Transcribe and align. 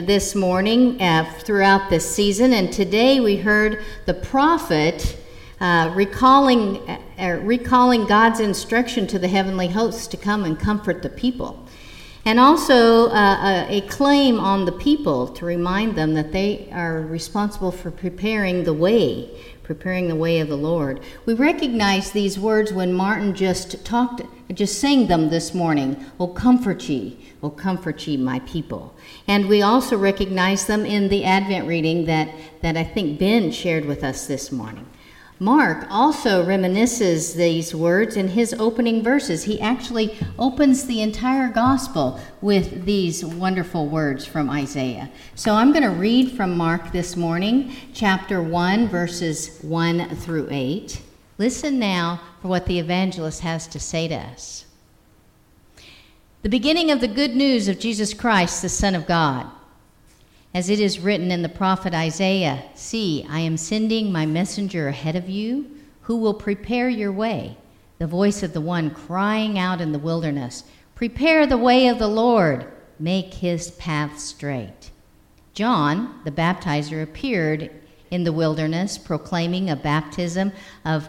this 0.00 0.34
morning 0.34 1.00
uh, 1.00 1.24
throughout 1.38 1.88
this 1.88 2.08
season, 2.08 2.52
and 2.52 2.72
today 2.72 3.20
we 3.20 3.36
heard 3.36 3.82
the 4.06 4.14
prophet 4.14 5.16
uh, 5.60 5.92
recalling, 5.94 6.78
uh, 7.18 7.38
recalling 7.42 8.04
God's 8.06 8.40
instruction 8.40 9.06
to 9.06 9.18
the 9.18 9.28
heavenly 9.28 9.68
hosts 9.68 10.08
to 10.08 10.16
come 10.16 10.44
and 10.44 10.58
comfort 10.58 11.02
the 11.02 11.08
people. 11.08 11.64
And 12.24 12.40
also 12.40 13.08
uh, 13.10 13.66
a, 13.68 13.78
a 13.78 13.80
claim 13.82 14.40
on 14.40 14.64
the 14.64 14.72
people 14.72 15.28
to 15.28 15.44
remind 15.44 15.94
them 15.94 16.14
that 16.14 16.32
they 16.32 16.68
are 16.72 17.00
responsible 17.00 17.70
for 17.70 17.90
preparing 17.90 18.64
the 18.64 18.74
way, 18.74 19.30
preparing 19.62 20.08
the 20.08 20.16
way 20.16 20.40
of 20.40 20.48
the 20.48 20.56
Lord. 20.56 21.00
We 21.24 21.34
recognize 21.34 22.10
these 22.10 22.38
words 22.38 22.72
when 22.72 22.92
Martin 22.92 23.34
just 23.34 23.84
talked, 23.84 24.22
just 24.52 24.78
sang 24.78 25.06
them 25.06 25.30
this 25.30 25.54
morning. 25.54 26.04
Oh, 26.20 26.28
comfort 26.28 26.88
ye, 26.88 27.18
oh, 27.42 27.50
comfort 27.50 28.06
ye, 28.06 28.16
my 28.16 28.40
people. 28.40 28.94
And 29.26 29.48
we 29.48 29.62
also 29.62 29.96
recognize 29.96 30.66
them 30.66 30.84
in 30.84 31.08
the 31.08 31.24
Advent 31.24 31.66
reading 31.66 32.04
that, 32.06 32.28
that 32.60 32.76
I 32.76 32.84
think 32.84 33.18
Ben 33.18 33.50
shared 33.50 33.86
with 33.86 34.04
us 34.04 34.26
this 34.26 34.52
morning. 34.52 34.86
Mark 35.40 35.86
also 35.90 36.44
reminisces 36.44 37.34
these 37.34 37.74
words 37.74 38.16
in 38.16 38.28
his 38.28 38.54
opening 38.54 39.02
verses. 39.02 39.42
He 39.44 39.60
actually 39.60 40.16
opens 40.38 40.86
the 40.86 41.02
entire 41.02 41.48
gospel 41.48 42.20
with 42.40 42.84
these 42.84 43.24
wonderful 43.24 43.88
words 43.88 44.24
from 44.24 44.48
Isaiah. 44.48 45.10
So 45.34 45.54
I'm 45.54 45.72
going 45.72 45.82
to 45.82 45.90
read 45.90 46.30
from 46.36 46.56
Mark 46.56 46.92
this 46.92 47.16
morning, 47.16 47.74
chapter 47.92 48.40
1, 48.40 48.86
verses 48.88 49.58
1 49.62 50.14
through 50.16 50.48
8. 50.52 51.02
Listen 51.38 51.78
now 51.78 52.20
for 52.40 52.48
what 52.48 52.66
the 52.66 52.78
evangelist 52.78 53.40
has 53.40 53.66
to 53.68 53.80
say 53.80 54.08
to 54.08 54.14
us. 54.14 54.66
The 56.42 56.48
beginning 56.48 56.90
of 56.90 57.00
the 57.00 57.08
good 57.08 57.34
news 57.34 57.68
of 57.68 57.78
Jesus 57.78 58.14
Christ, 58.14 58.62
the 58.62 58.68
Son 58.68 58.94
of 58.94 59.06
God 59.06 59.50
as 60.54 60.70
it 60.70 60.78
is 60.78 61.00
written 61.00 61.32
in 61.32 61.42
the 61.42 61.48
prophet 61.48 61.92
Isaiah 61.92 62.64
See, 62.74 63.26
I 63.28 63.40
am 63.40 63.56
sending 63.56 64.12
my 64.12 64.24
messenger 64.24 64.86
ahead 64.86 65.16
of 65.16 65.28
you, 65.28 65.70
who 66.02 66.16
will 66.16 66.34
prepare 66.34 66.88
your 66.88 67.10
way. 67.10 67.56
The 67.98 68.06
voice 68.06 68.42
of 68.42 68.52
the 68.52 68.60
one 68.60 68.90
crying 68.90 69.58
out 69.58 69.80
in 69.80 69.92
the 69.92 69.98
wilderness 69.98 70.64
Prepare 70.94 71.46
the 71.46 71.58
way 71.58 71.88
of 71.88 71.98
the 71.98 72.08
Lord, 72.08 72.70
make 73.00 73.34
his 73.34 73.72
path 73.72 74.20
straight. 74.20 74.92
John, 75.54 76.20
the 76.24 76.30
baptizer, 76.30 77.02
appeared 77.02 77.70
in 78.12 78.22
the 78.22 78.32
wilderness 78.32 78.96
proclaiming 78.96 79.68
a 79.70 79.76
baptism 79.76 80.52
of 80.84 81.08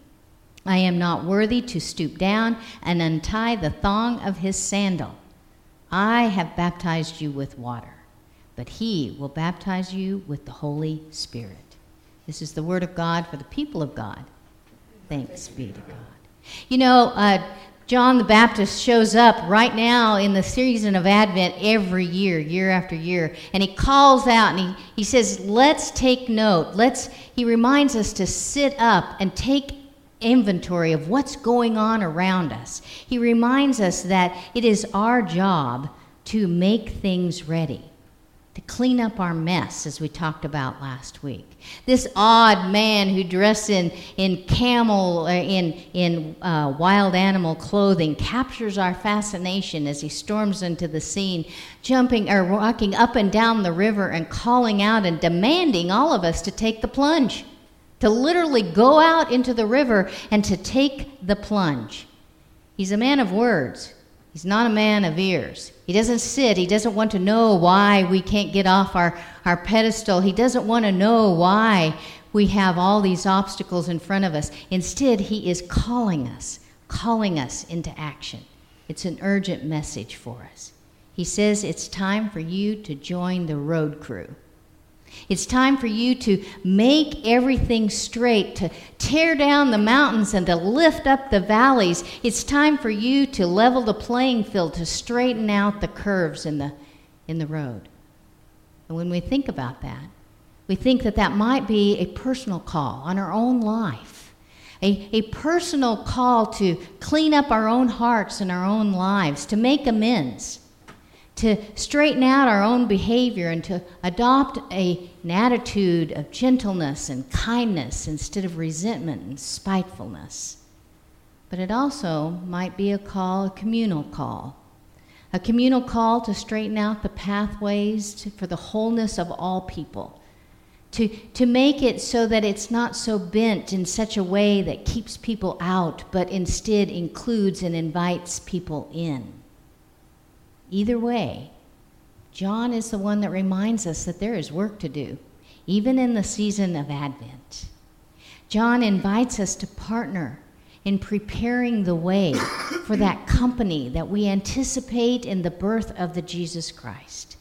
I 0.65 0.77
am 0.77 0.99
not 0.99 1.25
worthy 1.25 1.61
to 1.63 1.79
stoop 1.79 2.17
down 2.17 2.57
and 2.83 3.01
untie 3.01 3.55
the 3.55 3.69
thong 3.69 4.19
of 4.19 4.37
his 4.37 4.55
sandal. 4.55 5.15
I 5.91 6.23
have 6.23 6.55
baptized 6.55 7.19
you 7.19 7.31
with 7.31 7.57
water, 7.57 7.95
but 8.55 8.69
he 8.69 9.15
will 9.19 9.29
baptize 9.29 9.93
you 9.93 10.23
with 10.27 10.45
the 10.45 10.51
Holy 10.51 11.01
Spirit. 11.09 11.57
This 12.27 12.41
is 12.41 12.53
the 12.53 12.63
word 12.63 12.83
of 12.83 12.95
God 12.95 13.27
for 13.27 13.37
the 13.37 13.43
people 13.45 13.81
of 13.81 13.95
God. 13.95 14.23
Thanks 15.09 15.47
be 15.47 15.71
to 15.71 15.81
God. 15.81 15.97
You 16.69 16.77
know, 16.77 17.11
uh, 17.15 17.43
John 17.87 18.17
the 18.17 18.23
Baptist 18.23 18.81
shows 18.81 19.15
up 19.15 19.35
right 19.49 19.75
now 19.75 20.15
in 20.15 20.33
the 20.33 20.43
season 20.43 20.95
of 20.95 21.05
Advent 21.05 21.55
every 21.59 22.05
year, 22.05 22.39
year 22.39 22.69
after 22.69 22.95
year, 22.95 23.35
and 23.53 23.61
he 23.61 23.75
calls 23.75 24.27
out 24.27 24.51
and 24.51 24.59
he, 24.59 24.83
he 24.95 25.03
says, 25.03 25.41
Let's 25.41 25.91
take 25.91 26.29
note. 26.29 26.73
Let's, 26.73 27.07
he 27.35 27.43
reminds 27.43 27.97
us 27.97 28.13
to 28.13 28.25
sit 28.25 28.75
up 28.79 29.17
and 29.19 29.35
take 29.35 29.80
inventory 30.21 30.93
of 30.93 31.09
what's 31.09 31.35
going 31.35 31.77
on 31.77 32.01
around 32.01 32.53
us. 32.53 32.81
He 32.83 33.17
reminds 33.17 33.81
us 33.81 34.03
that 34.03 34.35
it 34.53 34.63
is 34.63 34.85
our 34.93 35.21
job 35.21 35.89
to 36.25 36.47
make 36.47 36.89
things 36.89 37.47
ready, 37.47 37.83
to 38.53 38.61
clean 38.61 38.99
up 38.99 39.19
our 39.19 39.33
mess, 39.33 39.85
as 39.85 39.99
we 39.99 40.07
talked 40.07 40.45
about 40.45 40.81
last 40.81 41.23
week. 41.23 41.59
This 41.85 42.07
odd 42.15 42.71
man 42.71 43.09
who 43.09 43.23
dressed 43.23 43.69
in, 43.69 43.91
in 44.17 44.43
camel, 44.43 45.25
uh, 45.25 45.31
in, 45.31 45.73
in 45.93 46.35
uh, 46.41 46.75
wild 46.77 47.15
animal 47.15 47.55
clothing, 47.55 48.15
captures 48.15 48.77
our 48.77 48.93
fascination 48.93 49.87
as 49.87 50.01
he 50.01 50.09
storms 50.09 50.61
into 50.61 50.87
the 50.87 51.01
scene, 51.01 51.45
jumping 51.81 52.29
or 52.29 52.43
walking 52.45 52.93
up 52.93 53.15
and 53.15 53.31
down 53.31 53.63
the 53.63 53.71
river 53.71 54.09
and 54.09 54.29
calling 54.29 54.81
out 54.81 55.05
and 55.05 55.19
demanding 55.19 55.89
all 55.91 56.13
of 56.13 56.23
us 56.23 56.41
to 56.43 56.51
take 56.51 56.81
the 56.81 56.87
plunge 56.87 57.45
to 58.01 58.09
literally 58.09 58.63
go 58.63 58.99
out 58.99 59.31
into 59.31 59.53
the 59.53 59.65
river 59.65 60.09
and 60.29 60.43
to 60.45 60.57
take 60.57 61.25
the 61.25 61.35
plunge. 61.35 62.07
He's 62.75 62.91
a 62.91 62.97
man 62.97 63.19
of 63.19 63.31
words. 63.31 63.93
He's 64.33 64.45
not 64.45 64.65
a 64.65 64.73
man 64.73 65.03
of 65.05 65.19
ears. 65.19 65.71
He 65.87 65.93
doesn't 65.93 66.19
sit. 66.19 66.57
He 66.57 66.65
doesn't 66.65 66.95
want 66.95 67.11
to 67.11 67.19
know 67.19 67.55
why 67.55 68.03
we 68.03 68.21
can't 68.21 68.53
get 68.53 68.65
off 68.65 68.95
our, 68.95 69.17
our 69.45 69.57
pedestal. 69.57 70.21
He 70.21 70.31
doesn't 70.31 70.65
want 70.67 70.85
to 70.85 70.91
know 70.91 71.31
why 71.31 71.97
we 72.33 72.47
have 72.47 72.77
all 72.77 73.01
these 73.01 73.25
obstacles 73.25 73.89
in 73.89 73.99
front 73.99 74.23
of 74.23 74.33
us. 74.33 74.51
Instead, 74.69 75.19
he 75.19 75.49
is 75.49 75.61
calling 75.67 76.27
us, 76.27 76.61
calling 76.87 77.37
us 77.37 77.65
into 77.65 77.97
action. 77.99 78.45
It's 78.87 79.05
an 79.05 79.19
urgent 79.21 79.65
message 79.65 80.15
for 80.15 80.47
us. 80.51 80.71
He 81.13 81.25
says 81.25 81.63
it's 81.63 81.87
time 81.87 82.29
for 82.29 82.39
you 82.39 82.75
to 82.83 82.95
join 82.95 83.45
the 83.45 83.57
road 83.57 83.99
crew. 83.99 84.33
It's 85.29 85.45
time 85.45 85.77
for 85.77 85.87
you 85.87 86.15
to 86.15 86.43
make 86.63 87.25
everything 87.25 87.89
straight, 87.89 88.55
to 88.57 88.69
tear 88.97 89.35
down 89.35 89.71
the 89.71 89.77
mountains 89.77 90.33
and 90.33 90.45
to 90.47 90.55
lift 90.55 91.07
up 91.07 91.29
the 91.29 91.39
valleys. 91.39 92.03
It's 92.23 92.43
time 92.43 92.77
for 92.77 92.89
you 92.89 93.25
to 93.27 93.47
level 93.47 93.81
the 93.81 93.93
playing 93.93 94.43
field, 94.45 94.73
to 94.75 94.85
straighten 94.85 95.49
out 95.49 95.81
the 95.81 95.87
curves 95.87 96.45
in 96.45 96.57
the, 96.57 96.73
in 97.27 97.37
the 97.37 97.47
road. 97.47 97.87
And 98.87 98.97
when 98.97 99.09
we 99.09 99.19
think 99.19 99.47
about 99.47 99.81
that, 99.81 100.03
we 100.67 100.75
think 100.75 101.03
that 101.03 101.15
that 101.15 101.33
might 101.33 101.67
be 101.67 101.97
a 101.99 102.07
personal 102.07 102.59
call 102.59 103.01
on 103.03 103.17
our 103.17 103.31
own 103.31 103.61
life, 103.61 104.33
a, 104.81 105.09
a 105.13 105.21
personal 105.23 105.97
call 106.03 106.47
to 106.53 106.75
clean 106.99 107.33
up 107.33 107.51
our 107.51 107.67
own 107.67 107.87
hearts 107.87 108.41
and 108.41 108.51
our 108.51 108.65
own 108.65 108.91
lives, 108.91 109.45
to 109.47 109.55
make 109.55 109.87
amends 109.87 110.59
to 111.41 111.57
straighten 111.73 112.21
out 112.21 112.47
our 112.47 112.61
own 112.61 112.87
behavior 112.87 113.49
and 113.49 113.63
to 113.63 113.81
adopt 114.03 114.59
a, 114.71 115.09
an 115.23 115.31
attitude 115.31 116.11
of 116.11 116.29
gentleness 116.29 117.09
and 117.09 117.27
kindness 117.31 118.07
instead 118.07 118.45
of 118.45 118.59
resentment 118.59 119.23
and 119.23 119.39
spitefulness. 119.39 120.57
But 121.49 121.57
it 121.57 121.71
also 121.71 122.29
might 122.29 122.77
be 122.77 122.91
a 122.91 122.99
call, 122.99 123.47
a 123.47 123.49
communal 123.49 124.03
call. 124.03 124.55
A 125.33 125.39
communal 125.39 125.81
call 125.81 126.21
to 126.21 126.33
straighten 126.35 126.77
out 126.77 127.01
the 127.01 127.09
pathways 127.09 128.13
to, 128.21 128.29
for 128.29 128.45
the 128.45 128.55
wholeness 128.55 129.17
of 129.17 129.31
all 129.31 129.61
people. 129.61 130.21
To, 130.91 131.07
to 131.07 131.47
make 131.47 131.81
it 131.81 132.01
so 132.01 132.27
that 132.27 132.45
it's 132.45 132.69
not 132.69 132.95
so 132.95 133.17
bent 133.17 133.73
in 133.73 133.87
such 133.87 134.15
a 134.15 134.23
way 134.23 134.61
that 134.61 134.85
keeps 134.85 135.17
people 135.17 135.57
out, 135.59 136.03
but 136.11 136.29
instead 136.29 136.89
includes 136.89 137.63
and 137.63 137.75
invites 137.75 138.41
people 138.41 138.91
in. 138.93 139.40
Either 140.71 140.97
way, 140.97 141.51
John 142.31 142.73
is 142.73 142.89
the 142.89 142.97
one 142.97 143.19
that 143.21 143.29
reminds 143.29 143.85
us 143.85 144.05
that 144.05 144.19
there 144.19 144.35
is 144.35 144.51
work 144.51 144.79
to 144.79 144.89
do, 144.89 145.17
even 145.67 145.99
in 145.99 146.13
the 146.13 146.23
season 146.23 146.77
of 146.77 146.89
Advent. 146.89 147.65
John 148.47 148.81
invites 148.81 149.39
us 149.39 149.53
to 149.55 149.67
partner 149.67 150.39
in 150.85 150.97
preparing 150.97 151.83
the 151.83 151.95
way 151.95 152.33
for 152.85 152.95
that 152.97 153.27
company 153.27 153.89
that 153.89 154.07
we 154.07 154.27
anticipate 154.27 155.25
in 155.25 155.41
the 155.41 155.51
birth 155.51 155.97
of 155.99 156.15
the 156.15 156.21
Jesus 156.21 156.71
Christ. 156.71 157.37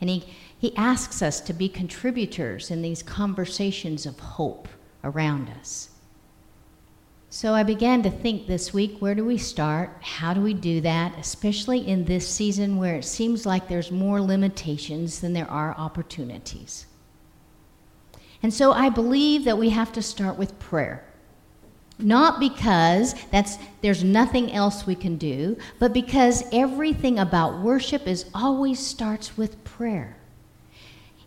And 0.00 0.08
he, 0.08 0.24
he 0.58 0.74
asks 0.76 1.22
us 1.22 1.40
to 1.42 1.52
be 1.52 1.68
contributors 1.68 2.70
in 2.70 2.82
these 2.82 3.02
conversations 3.02 4.06
of 4.06 4.18
hope 4.18 4.68
around 5.04 5.50
us. 5.60 5.90
So 7.32 7.54
I 7.54 7.62
began 7.62 8.02
to 8.02 8.10
think 8.10 8.48
this 8.48 8.74
week 8.74 8.96
where 8.98 9.14
do 9.14 9.24
we 9.24 9.38
start? 9.38 9.96
How 10.00 10.34
do 10.34 10.40
we 10.40 10.52
do 10.52 10.80
that? 10.80 11.16
Especially 11.16 11.86
in 11.86 12.04
this 12.04 12.28
season 12.28 12.76
where 12.76 12.96
it 12.96 13.04
seems 13.04 13.46
like 13.46 13.68
there's 13.68 13.92
more 13.92 14.20
limitations 14.20 15.20
than 15.20 15.32
there 15.32 15.48
are 15.48 15.72
opportunities. 15.78 16.86
And 18.42 18.52
so 18.52 18.72
I 18.72 18.88
believe 18.88 19.44
that 19.44 19.58
we 19.58 19.70
have 19.70 19.92
to 19.92 20.02
start 20.02 20.38
with 20.38 20.58
prayer. 20.58 21.04
Not 22.00 22.40
because 22.40 23.14
that's, 23.30 23.58
there's 23.80 24.02
nothing 24.02 24.50
else 24.50 24.84
we 24.84 24.96
can 24.96 25.16
do, 25.16 25.56
but 25.78 25.92
because 25.92 26.42
everything 26.52 27.20
about 27.20 27.60
worship 27.60 28.08
is 28.08 28.28
always 28.34 28.80
starts 28.80 29.36
with 29.36 29.62
prayer. 29.62 30.16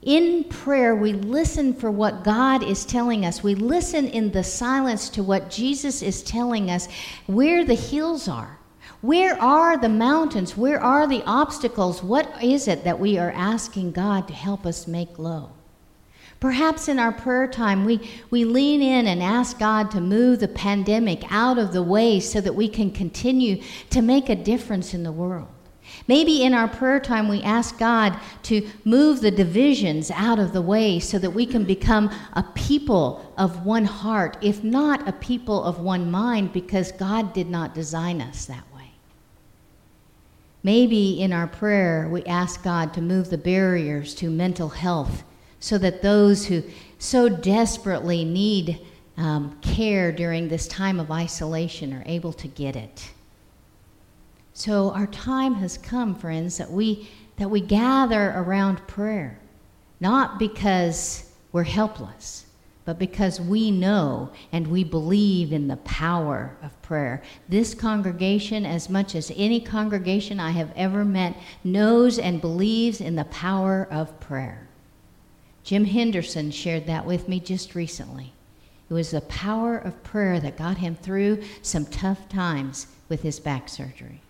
In 0.06 0.44
prayer, 0.46 0.96
we 0.96 1.14
listen 1.14 1.74
for 1.74 1.90
what 1.90 2.24
God 2.24 2.64
is 2.64 2.86
telling 2.86 3.26
us. 3.26 3.44
We 3.44 3.56
listen 3.56 4.08
in 4.08 4.32
the 4.32 4.44
silence 4.44 5.10
to 5.12 5.24
what 5.24 5.50
Jesus 5.50 6.02
is 6.02 6.24
telling 6.24 6.70
us 6.70 6.88
where 7.26 7.64
the 7.64 7.76
hills 7.76 8.28
are. 8.28 8.60
Where 9.02 9.42
are 9.42 9.78
the 9.78 9.90
mountains? 9.90 10.56
Where 10.56 10.82
are 10.82 11.08
the 11.08 11.24
obstacles? 11.26 12.02
What 12.02 12.42
is 12.42 12.68
it 12.68 12.84
that 12.86 13.00
we 13.00 13.18
are 13.18 13.32
asking 13.32 13.92
God 13.92 14.28
to 14.28 14.34
help 14.34 14.66
us 14.66 14.88
make 14.88 15.20
low? 15.20 15.52
Perhaps 16.40 16.90
in 16.90 17.00
our 17.00 17.14
prayer 17.14 17.48
time, 17.48 17.86
we, 17.86 18.10
we 18.30 18.44
lean 18.44 18.82
in 18.82 19.08
and 19.08 19.24
ask 19.24 19.58
God 19.58 19.92
to 19.92 20.02
move 20.02 20.40
the 20.40 20.48
pandemic 20.50 21.24
out 21.32 21.58
of 21.58 21.72
the 21.72 21.84
way 21.84 22.20
so 22.20 22.42
that 22.42 22.56
we 22.56 22.68
can 22.68 22.92
continue 22.92 23.62
to 23.90 24.02
make 24.02 24.28
a 24.28 24.36
difference 24.36 24.94
in 24.94 25.04
the 25.04 25.12
world. 25.12 25.48
Maybe 26.08 26.44
in 26.44 26.54
our 26.54 26.68
prayer 26.68 27.00
time, 27.00 27.28
we 27.28 27.42
ask 27.44 27.78
God 27.78 28.20
to 28.44 28.68
move 28.84 29.22
the 29.22 29.32
divisions 29.32 30.12
out 30.12 30.40
of 30.40 30.52
the 30.52 30.62
way 30.62 31.00
so 31.00 31.18
that 31.20 31.32
we 31.32 31.46
can 31.46 31.64
become 31.64 32.10
a 32.34 32.44
people 32.56 33.34
of 33.38 33.66
one 33.66 33.86
heart, 33.86 34.38
if 34.42 34.64
not 34.64 35.08
a 35.08 35.14
people 35.14 35.64
of 35.64 35.80
one 35.80 36.12
mind, 36.12 36.52
because 36.52 36.92
God 36.92 37.34
did 37.34 37.50
not 37.50 37.74
design 37.74 38.22
us 38.22 38.46
that 38.46 38.66
way. 38.76 38.92
Maybe 40.64 41.22
in 41.22 41.34
our 41.34 41.48
prayer, 41.48 42.10
we 42.12 42.24
ask 42.24 42.64
God 42.64 42.94
to 42.94 43.02
move 43.02 43.30
the 43.30 43.38
barriers 43.38 44.14
to 44.16 44.30
mental 44.30 44.70
health 44.70 45.24
so 45.60 45.78
that 45.78 46.02
those 46.02 46.48
who 46.48 46.64
so 47.00 47.30
desperately 47.30 48.26
need 48.26 48.80
um, 49.18 49.58
care 49.62 50.12
during 50.12 50.48
this 50.48 50.68
time 50.68 51.00
of 51.00 51.12
isolation 51.12 51.94
are 51.94 52.04
able 52.06 52.34
to 52.34 52.48
get 52.48 52.76
it. 52.76 53.12
So 54.54 54.92
our 54.92 55.08
time 55.08 55.56
has 55.56 55.78
come, 55.78 56.16
friends, 56.16 56.58
that 56.58 56.72
we 56.72 57.10
that 57.38 57.50
we 57.50 57.62
gather 57.62 58.32
around 58.36 58.86
prayer, 58.88 59.40
not 60.00 60.38
because 60.38 61.32
we're 61.52 61.64
helpless, 61.64 62.46
but 62.86 63.00
because 63.00 63.40
we 63.40 63.72
know 63.72 64.32
and 64.52 64.68
we 64.68 64.84
believe 64.84 65.52
in 65.52 65.68
the 65.68 65.78
power 65.78 66.56
of 66.62 66.80
prayer. 66.82 67.22
This 67.50 67.74
congregation, 67.74 68.66
as 68.66 68.90
much 68.90 69.16
as 69.16 69.32
any 69.36 69.60
congregation 69.60 70.40
I 70.40 70.52
have 70.52 70.72
ever 70.76 71.06
met, 71.06 71.36
knows 71.64 72.20
and 72.20 72.42
believes 72.42 73.02
in 73.02 73.16
the 73.16 73.26
power 73.26 73.88
of 73.90 74.20
prayer. 74.20 74.68
Jim 75.64 75.86
Henderson 75.86 76.52
shared 76.52 76.86
that 76.88 77.06
with 77.06 77.30
me 77.30 77.40
just 77.40 77.74
recently. 77.74 78.34
It 78.90 78.94
was 78.94 79.12
the 79.12 79.22
power 79.22 79.78
of 79.78 80.04
prayer 80.04 80.40
that 80.42 80.58
got 80.58 80.78
him 80.78 80.96
through 80.96 81.42
some 81.62 81.86
tough 81.86 82.28
times 82.28 82.88
with 83.08 83.22
his 83.22 83.40
back 83.40 83.70
surgery. 83.70 84.23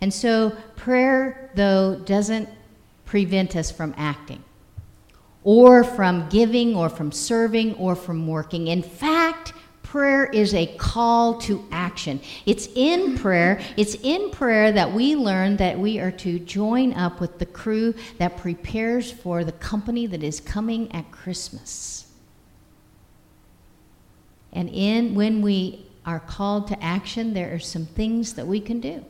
And 0.00 0.12
so, 0.12 0.56
prayer, 0.76 1.50
though, 1.54 1.96
doesn't 2.04 2.48
prevent 3.04 3.56
us 3.56 3.70
from 3.70 3.94
acting, 3.96 4.44
or 5.42 5.84
from 5.84 6.28
giving, 6.28 6.76
or 6.76 6.88
from 6.88 7.12
serving, 7.12 7.74
or 7.74 7.94
from 7.94 8.26
working. 8.26 8.66
In 8.66 8.82
fact, 8.82 9.52
prayer 9.82 10.26
is 10.26 10.52
a 10.52 10.66
call 10.76 11.40
to 11.40 11.64
action. 11.70 12.20
It's 12.44 12.68
in 12.74 13.16
prayer, 13.16 13.60
it's 13.76 13.94
in 14.02 14.30
prayer 14.30 14.72
that 14.72 14.92
we 14.92 15.16
learn 15.16 15.56
that 15.56 15.78
we 15.78 15.98
are 16.00 16.10
to 16.10 16.38
join 16.40 16.92
up 16.92 17.20
with 17.20 17.38
the 17.38 17.46
crew 17.46 17.94
that 18.18 18.36
prepares 18.36 19.10
for 19.10 19.44
the 19.44 19.52
company 19.52 20.06
that 20.08 20.22
is 20.22 20.40
coming 20.40 20.92
at 20.92 21.10
Christmas. 21.12 22.12
And 24.52 24.68
in 24.68 25.14
when 25.14 25.40
we 25.40 25.86
are 26.04 26.20
called 26.20 26.68
to 26.68 26.82
action, 26.82 27.32
there 27.32 27.54
are 27.54 27.58
some 27.58 27.86
things 27.86 28.34
that 28.34 28.46
we 28.46 28.60
can 28.60 28.80
do. 28.80 29.04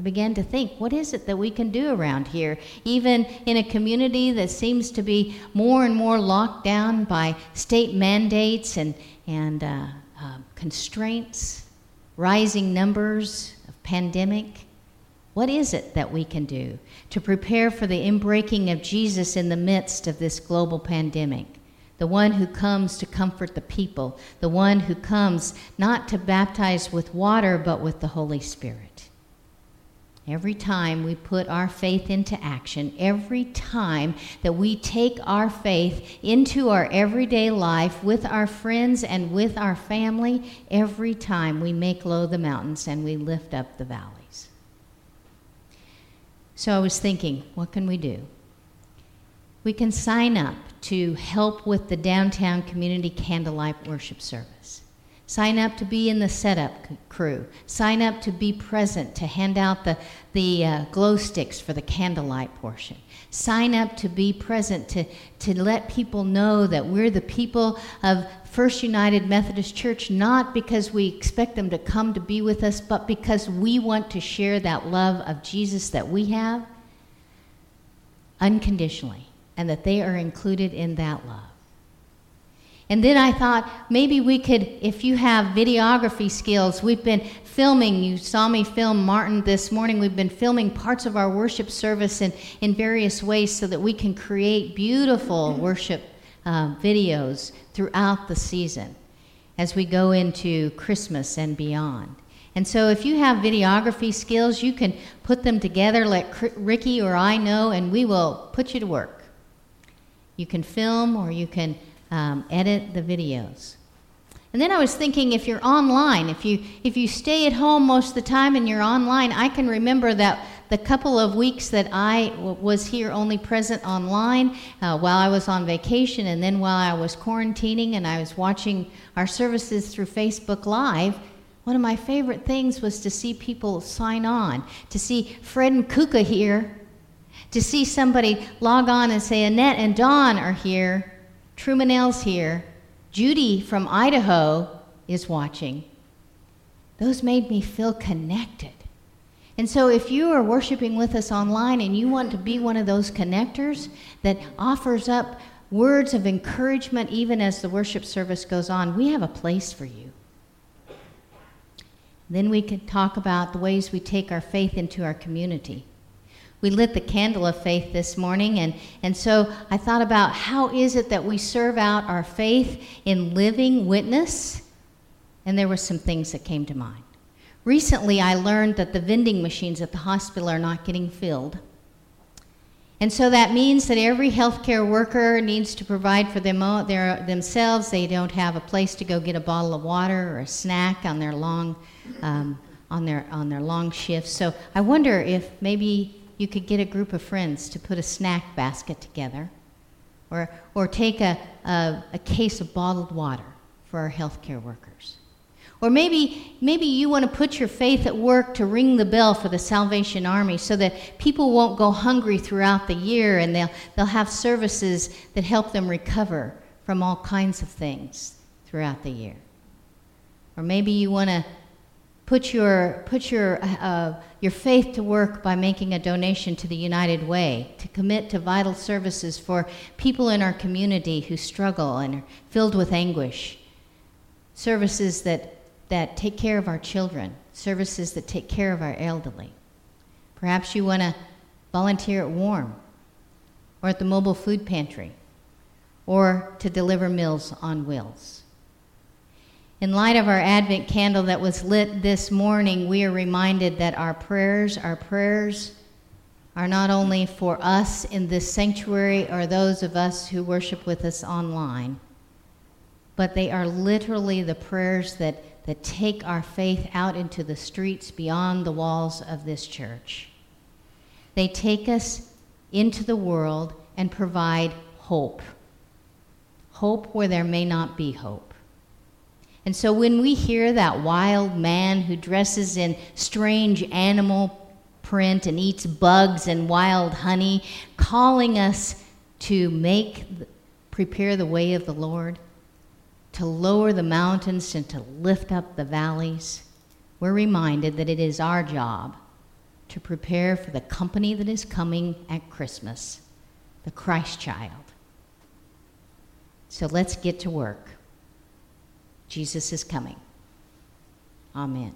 I 0.00 0.02
began 0.02 0.32
to 0.32 0.42
think, 0.42 0.80
what 0.80 0.94
is 0.94 1.12
it 1.12 1.26
that 1.26 1.36
we 1.36 1.50
can 1.50 1.70
do 1.70 1.92
around 1.92 2.28
here? 2.28 2.56
Even 2.86 3.26
in 3.44 3.58
a 3.58 3.62
community 3.62 4.32
that 4.32 4.48
seems 4.48 4.90
to 4.92 5.02
be 5.02 5.36
more 5.52 5.84
and 5.84 5.94
more 5.94 6.18
locked 6.18 6.64
down 6.64 7.04
by 7.04 7.36
state 7.52 7.94
mandates 7.94 8.78
and, 8.78 8.94
and 9.26 9.62
uh, 9.62 9.88
uh, 10.18 10.38
constraints, 10.54 11.66
rising 12.16 12.72
numbers 12.72 13.52
of 13.68 13.82
pandemic. 13.82 14.64
What 15.34 15.50
is 15.50 15.74
it 15.74 15.92
that 15.92 16.10
we 16.10 16.24
can 16.24 16.46
do 16.46 16.78
to 17.10 17.20
prepare 17.20 17.70
for 17.70 17.86
the 17.86 18.00
inbreaking 18.00 18.72
of 18.72 18.80
Jesus 18.80 19.36
in 19.36 19.50
the 19.50 19.54
midst 19.54 20.06
of 20.06 20.18
this 20.18 20.40
global 20.40 20.78
pandemic? 20.78 21.46
The 21.98 22.06
one 22.06 22.32
who 22.32 22.46
comes 22.46 22.96
to 22.96 23.04
comfort 23.04 23.54
the 23.54 23.60
people, 23.60 24.18
the 24.40 24.48
one 24.48 24.80
who 24.80 24.94
comes 24.94 25.52
not 25.76 26.08
to 26.08 26.16
baptize 26.16 26.90
with 26.90 27.14
water, 27.14 27.58
but 27.58 27.82
with 27.82 28.00
the 28.00 28.08
Holy 28.08 28.40
Spirit. 28.40 29.09
Every 30.28 30.54
time 30.54 31.02
we 31.02 31.14
put 31.14 31.48
our 31.48 31.68
faith 31.68 32.10
into 32.10 32.40
action, 32.42 32.94
every 32.98 33.46
time 33.46 34.14
that 34.42 34.52
we 34.52 34.76
take 34.76 35.18
our 35.24 35.50
faith 35.50 36.18
into 36.22 36.68
our 36.68 36.88
everyday 36.92 37.50
life 37.50 38.04
with 38.04 38.24
our 38.26 38.46
friends 38.46 39.02
and 39.02 39.32
with 39.32 39.56
our 39.56 39.74
family, 39.74 40.50
every 40.70 41.14
time 41.14 41.60
we 41.60 41.72
make 41.72 42.04
low 42.04 42.26
the 42.26 42.38
mountains 42.38 42.86
and 42.86 43.02
we 43.02 43.16
lift 43.16 43.54
up 43.54 43.78
the 43.78 43.84
valleys. 43.84 44.48
So 46.54 46.76
I 46.76 46.78
was 46.78 46.98
thinking, 46.98 47.42
what 47.54 47.72
can 47.72 47.86
we 47.86 47.96
do? 47.96 48.20
We 49.64 49.72
can 49.72 49.90
sign 49.90 50.36
up 50.36 50.56
to 50.82 51.14
help 51.14 51.66
with 51.66 51.88
the 51.88 51.96
downtown 51.96 52.62
community 52.62 53.10
candlelight 53.10 53.88
worship 53.88 54.20
service. 54.20 54.59
Sign 55.30 55.60
up 55.60 55.76
to 55.76 55.84
be 55.84 56.10
in 56.10 56.18
the 56.18 56.28
setup 56.28 56.72
crew. 57.08 57.46
Sign 57.66 58.02
up 58.02 58.20
to 58.22 58.32
be 58.32 58.52
present 58.52 59.14
to 59.14 59.28
hand 59.28 59.58
out 59.58 59.84
the, 59.84 59.96
the 60.32 60.64
uh, 60.64 60.84
glow 60.90 61.16
sticks 61.16 61.60
for 61.60 61.72
the 61.72 61.82
candlelight 61.82 62.52
portion. 62.56 62.96
Sign 63.30 63.72
up 63.72 63.96
to 63.98 64.08
be 64.08 64.32
present 64.32 64.88
to, 64.88 65.04
to 65.38 65.62
let 65.62 65.88
people 65.88 66.24
know 66.24 66.66
that 66.66 66.84
we're 66.84 67.10
the 67.10 67.20
people 67.20 67.78
of 68.02 68.26
First 68.44 68.82
United 68.82 69.28
Methodist 69.28 69.76
Church, 69.76 70.10
not 70.10 70.52
because 70.52 70.92
we 70.92 71.06
expect 71.06 71.54
them 71.54 71.70
to 71.70 71.78
come 71.78 72.12
to 72.14 72.20
be 72.20 72.42
with 72.42 72.64
us, 72.64 72.80
but 72.80 73.06
because 73.06 73.48
we 73.48 73.78
want 73.78 74.10
to 74.10 74.20
share 74.20 74.58
that 74.58 74.88
love 74.88 75.20
of 75.28 75.44
Jesus 75.44 75.90
that 75.90 76.08
we 76.08 76.24
have 76.30 76.66
unconditionally, 78.40 79.28
and 79.56 79.70
that 79.70 79.84
they 79.84 80.02
are 80.02 80.16
included 80.16 80.74
in 80.74 80.96
that 80.96 81.24
love. 81.24 81.49
And 82.90 83.04
then 83.04 83.16
I 83.16 83.30
thought 83.30 83.70
maybe 83.88 84.20
we 84.20 84.40
could, 84.40 84.62
if 84.82 85.04
you 85.04 85.16
have 85.16 85.54
videography 85.54 86.28
skills, 86.28 86.82
we've 86.82 87.04
been 87.04 87.20
filming. 87.44 88.02
You 88.02 88.16
saw 88.16 88.48
me 88.48 88.64
film 88.64 89.06
Martin 89.06 89.42
this 89.44 89.70
morning. 89.70 90.00
We've 90.00 90.16
been 90.16 90.28
filming 90.28 90.70
parts 90.70 91.06
of 91.06 91.16
our 91.16 91.30
worship 91.30 91.70
service 91.70 92.20
in, 92.20 92.32
in 92.60 92.74
various 92.74 93.22
ways 93.22 93.54
so 93.54 93.68
that 93.68 93.80
we 93.80 93.92
can 93.92 94.12
create 94.12 94.74
beautiful 94.74 95.54
worship 95.54 96.02
uh, 96.44 96.74
videos 96.76 97.52
throughout 97.74 98.26
the 98.26 98.34
season 98.34 98.96
as 99.56 99.76
we 99.76 99.84
go 99.84 100.10
into 100.10 100.70
Christmas 100.70 101.38
and 101.38 101.56
beyond. 101.56 102.16
And 102.56 102.66
so, 102.66 102.88
if 102.88 103.04
you 103.04 103.16
have 103.18 103.36
videography 103.36 104.12
skills, 104.12 104.64
you 104.64 104.72
can 104.72 104.96
put 105.22 105.44
them 105.44 105.60
together, 105.60 106.04
let 106.04 106.34
Ricky 106.56 107.00
or 107.00 107.14
I 107.14 107.36
know, 107.36 107.70
and 107.70 107.92
we 107.92 108.04
will 108.04 108.50
put 108.52 108.74
you 108.74 108.80
to 108.80 108.86
work. 108.86 109.22
You 110.34 110.46
can 110.46 110.64
film 110.64 111.14
or 111.14 111.30
you 111.30 111.46
can 111.46 111.78
um, 112.10 112.44
edit 112.50 112.94
the 112.94 113.02
videos. 113.02 113.76
And 114.52 114.60
then 114.60 114.72
I 114.72 114.78
was 114.78 114.94
thinking 114.96 115.32
if 115.32 115.46
you're 115.46 115.64
online, 115.64 116.28
if 116.28 116.44
you 116.44 116.64
if 116.82 116.96
you 116.96 117.06
stay 117.06 117.46
at 117.46 117.52
home 117.52 117.84
most 117.84 118.08
of 118.10 118.14
the 118.16 118.22
time 118.22 118.56
and 118.56 118.68
you're 118.68 118.82
online, 118.82 119.30
I 119.30 119.48
can 119.48 119.68
remember 119.68 120.12
that 120.14 120.44
the 120.70 120.78
couple 120.78 121.18
of 121.20 121.36
weeks 121.36 121.68
that 121.68 121.88
I 121.92 122.30
w- 122.30 122.54
was 122.54 122.86
here 122.86 123.12
only 123.12 123.38
present 123.38 123.86
online 123.86 124.56
uh, 124.82 124.98
while 124.98 125.18
I 125.18 125.28
was 125.28 125.46
on 125.46 125.66
vacation 125.66 126.26
and 126.26 126.42
then 126.42 126.58
while 126.58 126.76
I 126.76 126.98
was 126.98 127.14
quarantining 127.14 127.94
and 127.94 128.06
I 128.06 128.18
was 128.18 128.36
watching 128.36 128.90
our 129.16 129.26
services 129.26 129.94
through 129.94 130.06
Facebook 130.06 130.66
Live, 130.66 131.16
one 131.64 131.76
of 131.76 131.82
my 131.82 131.94
favorite 131.94 132.44
things 132.44 132.80
was 132.80 133.00
to 133.00 133.10
see 133.10 133.34
people 133.34 133.80
sign 133.80 134.24
on, 134.24 134.64
to 134.90 134.98
see 134.98 135.36
Fred 135.42 135.72
and 135.72 135.88
Kuka 135.88 136.22
here, 136.22 136.76
to 137.50 137.62
see 137.62 137.84
somebody 137.84 138.48
log 138.60 138.88
on 138.88 139.10
and 139.10 139.22
say 139.22 139.44
Annette 139.44 139.78
and 139.78 139.94
Don 139.94 140.38
are 140.38 140.52
here, 140.52 141.09
Trumanel's 141.60 142.22
here. 142.22 142.64
Judy 143.12 143.60
from 143.60 143.86
Idaho 143.86 144.80
is 145.06 145.28
watching. 145.28 145.84
Those 146.96 147.22
made 147.22 147.50
me 147.50 147.60
feel 147.60 147.92
connected. 147.92 148.72
And 149.58 149.68
so, 149.68 149.88
if 149.88 150.10
you 150.10 150.30
are 150.30 150.42
worshiping 150.42 150.96
with 150.96 151.14
us 151.14 151.30
online 151.30 151.82
and 151.82 151.94
you 151.94 152.08
want 152.08 152.30
to 152.30 152.38
be 152.38 152.58
one 152.58 152.78
of 152.78 152.86
those 152.86 153.10
connectors 153.10 153.90
that 154.22 154.38
offers 154.58 155.06
up 155.06 155.38
words 155.70 156.14
of 156.14 156.26
encouragement 156.26 157.10
even 157.10 157.42
as 157.42 157.60
the 157.60 157.68
worship 157.68 158.06
service 158.06 158.46
goes 158.46 158.70
on, 158.70 158.96
we 158.96 159.08
have 159.08 159.20
a 159.20 159.28
place 159.28 159.70
for 159.70 159.84
you. 159.84 160.12
Then 162.30 162.48
we 162.48 162.62
can 162.62 162.86
talk 162.86 163.18
about 163.18 163.52
the 163.52 163.58
ways 163.58 163.92
we 163.92 164.00
take 164.00 164.32
our 164.32 164.40
faith 164.40 164.78
into 164.78 165.04
our 165.04 165.12
community. 165.12 165.84
We 166.60 166.70
lit 166.70 166.92
the 166.92 167.00
candle 167.00 167.46
of 167.46 167.62
faith 167.62 167.92
this 167.92 168.18
morning, 168.18 168.58
and, 168.58 168.74
and 169.02 169.16
so 169.16 169.50
I 169.70 169.78
thought 169.78 170.02
about 170.02 170.32
how 170.32 170.68
is 170.74 170.94
it 170.94 171.08
that 171.08 171.24
we 171.24 171.38
serve 171.38 171.78
out 171.78 172.04
our 172.04 172.22
faith 172.22 172.82
in 173.06 173.34
living 173.34 173.86
witness? 173.86 174.62
And 175.46 175.58
there 175.58 175.68
were 175.68 175.78
some 175.78 175.98
things 175.98 176.32
that 176.32 176.44
came 176.44 176.66
to 176.66 176.76
mind. 176.76 177.02
Recently, 177.64 178.20
I 178.20 178.34
learned 178.34 178.76
that 178.76 178.92
the 178.92 179.00
vending 179.00 179.42
machines 179.42 179.80
at 179.80 179.92
the 179.92 179.98
hospital 179.98 180.50
are 180.50 180.58
not 180.58 180.84
getting 180.84 181.08
filled. 181.08 181.58
And 183.00 183.10
so 183.10 183.30
that 183.30 183.52
means 183.52 183.88
that 183.88 183.96
every 183.96 184.30
healthcare 184.30 184.86
worker 184.86 185.40
needs 185.40 185.74
to 185.76 185.84
provide 185.86 186.28
for 186.28 186.40
them, 186.40 186.58
their, 186.86 187.24
themselves. 187.26 187.90
They 187.90 188.06
don't 188.06 188.32
have 188.32 188.56
a 188.56 188.60
place 188.60 188.94
to 188.96 189.04
go 189.04 189.18
get 189.18 189.36
a 189.36 189.40
bottle 189.40 189.72
of 189.72 189.82
water 189.82 190.36
or 190.36 190.40
a 190.40 190.46
snack 190.46 191.06
on 191.06 191.18
their 191.18 191.32
long, 191.32 191.76
um, 192.20 192.58
on 192.90 193.06
their, 193.06 193.26
on 193.30 193.48
their 193.48 193.60
long 193.60 193.90
shifts. 193.90 194.30
So 194.30 194.52
I 194.74 194.82
wonder 194.82 195.18
if 195.20 195.50
maybe 195.62 196.19
you 196.40 196.48
could 196.48 196.66
get 196.66 196.80
a 196.80 196.84
group 196.86 197.12
of 197.12 197.20
friends 197.20 197.68
to 197.68 197.78
put 197.78 197.98
a 197.98 198.02
snack 198.02 198.56
basket 198.56 198.98
together 198.98 199.50
or, 200.30 200.48
or 200.74 200.88
take 200.88 201.20
a, 201.20 201.38
a, 201.66 202.02
a 202.14 202.18
case 202.18 202.62
of 202.62 202.72
bottled 202.72 203.12
water 203.12 203.44
for 203.84 204.00
our 204.00 204.10
healthcare 204.10 204.62
workers. 204.62 205.18
Or 205.82 205.90
maybe, 205.90 206.56
maybe 206.62 206.86
you 206.86 207.10
want 207.10 207.30
to 207.30 207.30
put 207.30 207.58
your 207.58 207.68
faith 207.68 208.06
at 208.06 208.16
work 208.16 208.54
to 208.54 208.64
ring 208.64 208.96
the 208.96 209.04
bell 209.04 209.34
for 209.34 209.50
the 209.50 209.58
Salvation 209.58 210.24
Army 210.24 210.56
so 210.56 210.76
that 210.76 211.18
people 211.18 211.52
won't 211.52 211.76
go 211.76 211.90
hungry 211.90 212.38
throughout 212.38 212.86
the 212.86 212.94
year 212.94 213.38
and 213.38 213.54
they'll, 213.54 213.70
they'll 213.94 214.06
have 214.06 214.30
services 214.30 215.14
that 215.34 215.44
help 215.44 215.72
them 215.72 215.86
recover 215.86 216.54
from 216.86 217.02
all 217.02 217.16
kinds 217.16 217.60
of 217.60 217.68
things 217.68 218.36
throughout 218.64 219.02
the 219.02 219.10
year. 219.10 219.36
Or 220.56 220.62
maybe 220.62 220.90
you 220.90 221.10
want 221.10 221.28
to 221.28 221.44
put 222.30 222.54
your, 222.54 223.02
put 223.06 223.32
your, 223.32 223.58
uh, 223.60 224.14
your 224.40 224.52
faith 224.52 224.94
to 224.94 225.02
work 225.02 225.42
by 225.42 225.56
making 225.56 225.94
a 225.94 225.98
donation 225.98 226.54
to 226.54 226.68
the 226.68 226.76
United 226.76 227.26
Way, 227.26 227.74
to 227.78 227.88
commit 227.88 228.30
to 228.30 228.38
vital 228.38 228.72
services 228.72 229.36
for 229.36 229.66
people 229.96 230.28
in 230.28 230.40
our 230.40 230.52
community 230.52 231.18
who 231.22 231.36
struggle 231.36 231.98
and 231.98 232.14
are 232.14 232.24
filled 232.48 232.76
with 232.76 232.92
anguish. 232.92 233.58
Services 234.54 235.22
that 235.22 235.56
that 235.88 236.16
take 236.16 236.38
care 236.38 236.56
of 236.56 236.68
our 236.68 236.78
children, 236.78 237.34
services 237.52 238.12
that 238.12 238.28
take 238.28 238.48
care 238.48 238.72
of 238.72 238.80
our 238.80 238.94
elderly. 238.94 239.50
Perhaps 240.36 240.76
you 240.76 240.84
want 240.84 241.02
to 241.02 241.12
volunteer 241.72 242.22
at 242.22 242.30
WARM 242.30 242.76
or 243.82 243.88
at 243.88 243.98
the 243.98 244.04
mobile 244.04 244.34
food 244.34 244.64
pantry 244.64 245.10
or 246.06 246.54
to 246.60 246.70
deliver 246.70 247.08
meals 247.08 247.52
on 247.60 247.84
wheels. 247.86 248.44
In 249.80 249.92
light 249.92 250.16
of 250.16 250.28
our 250.28 250.38
Advent 250.38 250.88
candle 250.88 251.22
that 251.22 251.40
was 251.40 251.64
lit 251.64 252.02
this 252.02 252.30
morning, 252.30 252.86
we 252.86 253.04
are 253.04 253.10
reminded 253.10 253.78
that 253.78 253.96
our 253.96 254.12
prayers, 254.12 254.76
our 254.76 254.96
prayers, 254.96 255.72
are 256.54 256.68
not 256.68 256.90
only 256.90 257.24
for 257.24 257.56
us 257.62 258.04
in 258.04 258.28
this 258.28 258.52
sanctuary 258.52 259.30
or 259.30 259.46
those 259.46 259.82
of 259.82 259.96
us 259.96 260.28
who 260.28 260.42
worship 260.42 260.84
with 260.84 261.04
us 261.04 261.24
online, 261.24 261.98
but 263.16 263.34
they 263.34 263.50
are 263.50 263.66
literally 263.66 264.42
the 264.42 264.54
prayers 264.54 265.16
that 265.16 265.42
that 265.64 265.82
take 265.82 266.26
our 266.26 266.42
faith 266.42 266.88
out 266.94 267.16
into 267.16 267.44
the 267.44 267.56
streets 267.56 268.10
beyond 268.10 268.66
the 268.66 268.72
walls 268.72 269.22
of 269.22 269.44
this 269.44 269.66
church. 269.66 270.28
They 271.34 271.48
take 271.48 271.88
us 271.88 272.32
into 272.72 273.04
the 273.04 273.16
world 273.16 273.74
and 273.96 274.10
provide 274.10 274.72
hope. 274.98 275.42
Hope 276.72 277.14
where 277.14 277.28
there 277.28 277.44
may 277.44 277.64
not 277.64 277.96
be 277.96 278.12
hope. 278.12 278.49
And 279.66 279.76
so 279.76 279.92
when 279.92 280.20
we 280.20 280.34
hear 280.34 280.72
that 280.72 281.00
wild 281.00 281.56
man 281.56 282.00
who 282.00 282.16
dresses 282.16 282.76
in 282.76 282.96
strange 283.14 283.82
animal 283.92 284.56
print 285.02 285.46
and 285.46 285.58
eats 285.58 285.86
bugs 285.86 286.46
and 286.46 286.68
wild 286.68 287.12
honey, 287.12 287.62
calling 287.96 288.58
us 288.58 289.04
to 289.40 289.70
make, 289.70 290.24
prepare 290.90 291.36
the 291.36 291.46
way 291.46 291.74
of 291.74 291.84
the 291.84 291.92
Lord, 291.92 292.38
to 293.32 293.44
lower 293.44 293.92
the 293.92 294.02
mountains 294.02 294.74
and 294.74 294.88
to 294.88 295.00
lift 295.00 295.52
up 295.52 295.76
the 295.76 295.84
valleys, 295.84 296.62
we're 297.20 297.32
reminded 297.32 297.96
that 297.96 298.08
it 298.08 298.18
is 298.18 298.40
our 298.40 298.62
job 298.62 299.16
to 299.88 300.00
prepare 300.00 300.56
for 300.56 300.70
the 300.70 300.80
company 300.80 301.34
that 301.34 301.48
is 301.48 301.64
coming 301.64 302.14
at 302.28 302.48
Christmas, 302.48 303.20
the 303.84 303.90
Christ 303.90 304.40
child. 304.40 304.84
So 306.68 306.86
let's 306.86 307.16
get 307.16 307.40
to 307.40 307.50
work. 307.50 307.90
Jesus 309.30 309.72
is 309.72 309.84
coming. 309.84 310.16
Amen. 311.54 311.94